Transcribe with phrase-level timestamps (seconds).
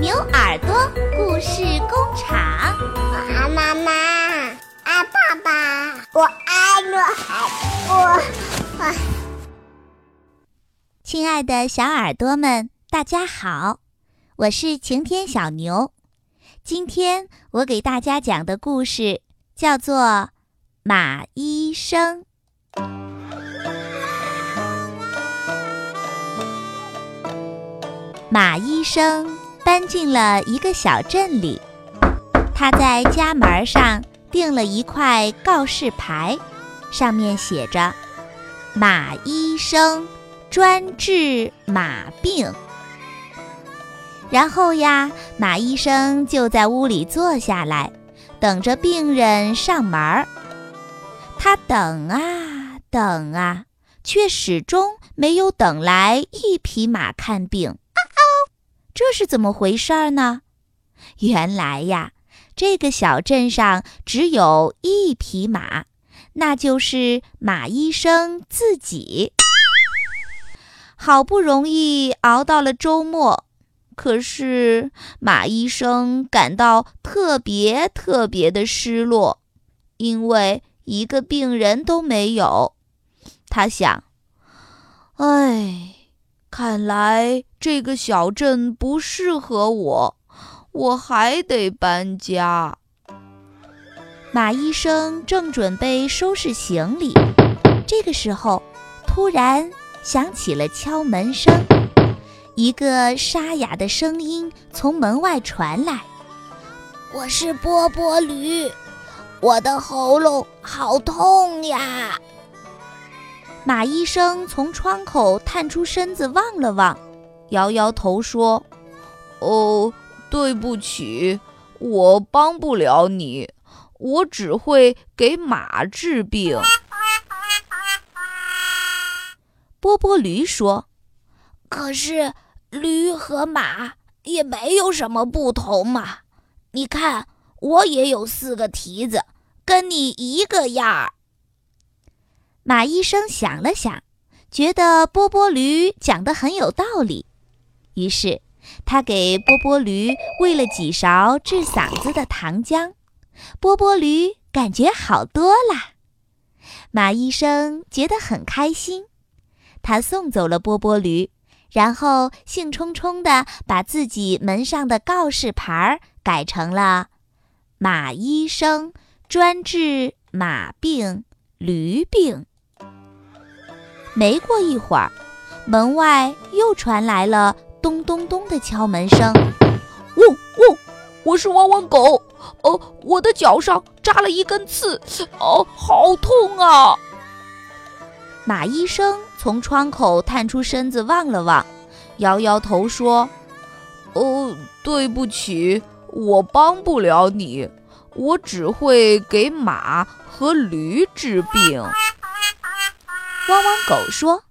[0.00, 0.74] 牛耳朵
[1.14, 2.74] 故事工厂。
[2.96, 3.92] 我爱妈妈，
[4.82, 7.22] 爱爸爸，我爱我海
[7.86, 7.92] 我。
[11.04, 13.80] 亲爱的小耳朵们，大家好，
[14.36, 15.92] 我是晴天小牛。
[16.64, 19.20] 今天我给大家讲的故事
[19.54, 19.98] 叫做
[20.82, 22.24] 《马医生》。
[28.30, 29.36] 马医生
[29.70, 31.62] 搬进了一个小镇里，
[32.52, 36.36] 他在家门上钉了一块告示牌，
[36.90, 37.94] 上面写着
[38.74, 40.08] ：“马医生
[40.50, 42.52] 专治马病。”
[44.28, 47.92] 然后呀，马医生就在屋里坐下来，
[48.40, 50.26] 等着病人上门儿。
[51.38, 53.66] 他等啊等啊，
[54.02, 57.76] 却始终没有等来一匹马看病。
[58.92, 60.42] 这是怎么回事儿呢？
[61.20, 62.12] 原来呀，
[62.54, 65.84] 这个小镇上只有一匹马，
[66.34, 69.32] 那就是马医生自己。
[70.96, 73.46] 好不容易熬到了周末，
[73.94, 79.40] 可是马医生感到特别特别的失落，
[79.96, 82.74] 因为一个病人都没有。
[83.48, 84.04] 他想
[85.16, 85.94] ：“哎。”
[86.50, 90.16] 看来这个小镇不适合我，
[90.72, 92.78] 我还得搬家。
[94.32, 97.12] 马医生正准备收拾行李，
[97.86, 98.62] 这个时候
[99.06, 99.70] 突然
[100.02, 101.52] 响起了敲门声，
[102.54, 106.00] 一个沙哑的声音从门外传来
[107.12, 108.70] ：“我是波波驴，
[109.42, 112.18] 我的喉咙好痛呀。”
[113.64, 116.98] 马医生从窗口探出身子望了望，
[117.50, 118.64] 摇摇头说
[119.40, 119.92] ：“哦，
[120.30, 121.38] 对不起，
[121.78, 123.48] 我帮不了你，
[123.98, 126.60] 我只会给马治病。”
[129.80, 130.86] 波波驴说
[131.70, 132.34] ：“可是
[132.70, 136.18] 驴和马也没有什么不同嘛，
[136.72, 137.26] 你看
[137.60, 139.24] 我也有四个蹄子，
[139.64, 141.12] 跟你一个样儿。”
[142.62, 144.02] 马医生想了想，
[144.50, 147.24] 觉得波波驴讲的很有道理，
[147.94, 148.40] 于是
[148.84, 152.92] 他给波波驴喂了几勺治嗓子的糖浆，
[153.58, 155.94] 波波驴感觉好多了。
[156.90, 159.04] 马医生觉得很开心，
[159.82, 161.30] 他送走了波波驴，
[161.72, 167.08] 然后兴冲冲地把自己门上的告示牌改成了
[167.78, 168.92] “马医生
[169.28, 171.24] 专治马病、
[171.58, 172.44] 驴病”。
[174.14, 175.10] 没过一会儿，
[175.66, 179.32] 门外又传来了咚咚咚的敲门声。
[180.14, 180.78] 喔喔，
[181.24, 182.22] 我是汪汪狗。
[182.62, 185.00] 哦，我的脚上扎了一根刺，
[185.38, 186.96] 哦，好痛啊！
[188.44, 191.64] 马医生从窗口探出身子望了望，
[192.18, 193.28] 摇摇头说
[194.14, 197.68] ：“哦，对不起，我帮不了你，
[198.14, 201.80] 我只会给马和驴治病。”
[203.48, 204.42] 汪汪狗说：“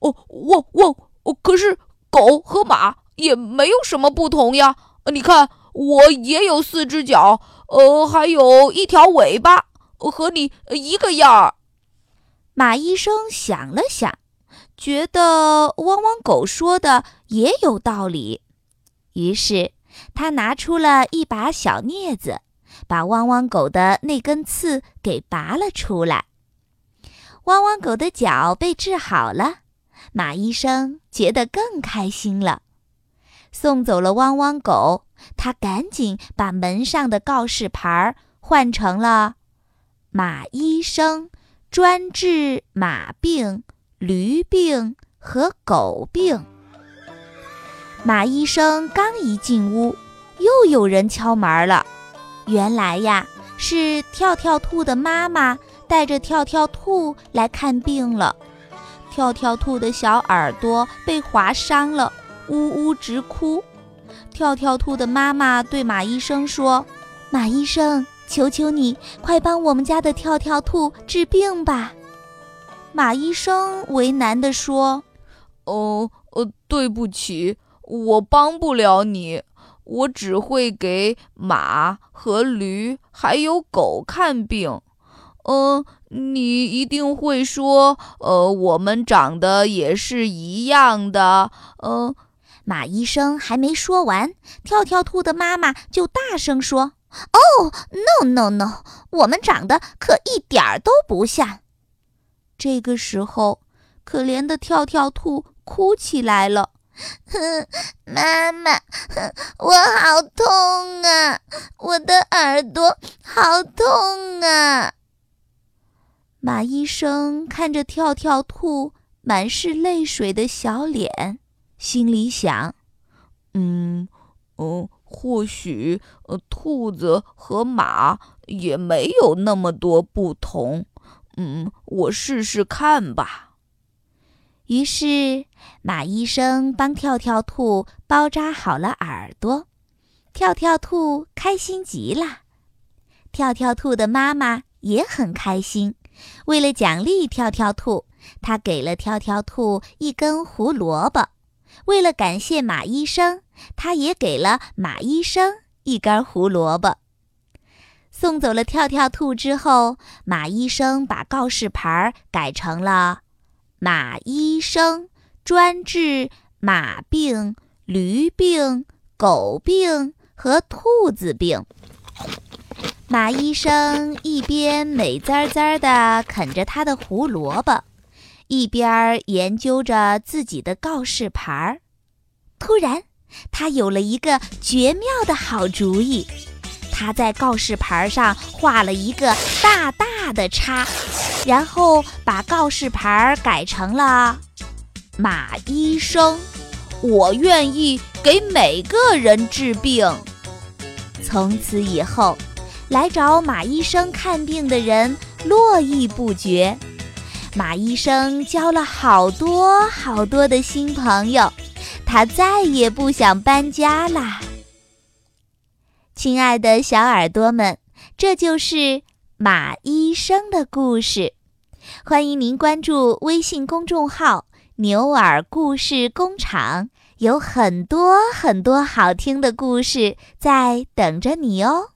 [0.00, 0.94] 哦，汪汪！
[1.24, 1.78] 哦，可是
[2.10, 4.76] 狗和马也没有什么不同呀。
[5.12, 9.66] 你看，我也有四只脚，呃，还有一条尾巴，
[9.96, 11.54] 和你一个样儿。”
[12.54, 14.18] 马医生想了想，
[14.76, 18.42] 觉得汪汪狗说的也有道理，
[19.14, 19.72] 于是
[20.14, 22.40] 他拿出了一把小镊子，
[22.86, 26.26] 把汪汪狗的那根刺给拔了出来。
[27.44, 29.59] 汪汪狗的脚被治好了，
[30.12, 32.62] 马医生觉得更开心了。
[33.52, 35.04] 送走了汪汪狗，
[35.36, 39.34] 他赶紧把门上的告示牌换成了
[40.10, 41.30] “马医生
[41.70, 43.62] 专治马病、
[43.98, 46.44] 驴病和狗病”。
[48.04, 49.96] 马医生刚一进屋，
[50.38, 51.84] 又有人敲门了。
[52.46, 53.26] 原来呀，
[53.58, 55.58] 是跳跳兔的妈妈。
[55.86, 58.36] 带着跳跳兔来看病了，
[59.20, 62.10] 跳跳兔的小耳朵被划伤了，
[62.48, 63.62] 呜呜直哭。
[64.30, 66.86] 跳跳兔的妈妈对马医生说
[67.28, 71.92] ：“马医生，求求你，快帮我们家的跳跳兔治病吧。”
[72.94, 75.02] 马医生为难地说
[75.66, 79.42] ：“哦，呃，对不起，我帮不了你，
[79.84, 84.80] 我只会给马和驴还有狗看病。”
[85.44, 91.52] 嗯，你一定会说，呃，我们长得也是一样的。
[91.84, 92.14] 嗯，
[92.64, 94.34] 马医生还没说完，
[94.64, 96.94] 跳跳兔的妈妈就大声说
[97.32, 101.60] ：“哦，no no no，我们长得可一点儿都不像。”
[102.58, 103.60] 这个时候，
[104.02, 106.70] 可怜的跳跳兔哭起来了
[107.30, 107.66] ：“哼，
[108.04, 108.80] 妈妈，
[109.58, 111.38] 我好痛啊，
[111.78, 114.94] 我的耳朵好痛啊！”
[116.42, 121.40] 马医生看着跳跳兔满是泪水的小脸，
[121.76, 122.74] 心里想
[123.52, 124.08] ：“嗯，
[124.56, 126.00] 嗯，或许，
[126.48, 130.86] 兔子和马也没有那么多不同。
[131.36, 133.56] 嗯，我试试看吧。”
[134.68, 135.44] 于是，
[135.82, 139.66] 马医生帮跳跳兔包扎好了耳朵，
[140.32, 142.38] 跳跳兔开心极了。
[143.30, 145.96] 跳跳兔的妈妈也很开心。
[146.46, 148.04] 为了奖励跳跳兔，
[148.40, 151.28] 他给了跳跳兔一根胡萝卜；
[151.86, 153.42] 为了感谢马医生，
[153.76, 156.98] 他也给了马医生一根胡萝卜。
[158.10, 163.20] 送走了跳跳兔之后，马医生把告示牌改成了
[163.78, 165.08] “马医生
[165.44, 166.28] 专治
[166.58, 168.84] 马病、驴病、
[169.16, 171.64] 狗病和兔子病”。
[173.12, 177.82] 马医生一边美滋滋地啃着他的胡萝卜，
[178.46, 181.80] 一边研究着自己的告示牌儿。
[182.60, 183.02] 突然，
[183.50, 186.24] 他有了一个绝妙的好主意。
[186.92, 190.86] 他在告示牌上画了一个大大的叉，
[191.44, 194.38] 然后把告示牌改成了
[195.18, 196.38] “马医生，
[197.02, 200.08] 我愿意给每个人治病”。
[201.24, 202.38] 从此以后。
[202.90, 206.76] 来找马医生看病的人络绎不绝，
[207.54, 211.52] 马医生交了好多好多的新朋友，
[212.04, 214.40] 他再也不想搬家啦。
[216.16, 217.78] 亲爱的小耳朵们，
[218.18, 219.02] 这就是
[219.36, 221.34] 马医生的故事。
[222.04, 224.46] 欢迎您关注微信公众号
[224.82, 231.90] “牛耳故事工厂”，有很多很多好听的故事在等着你哦。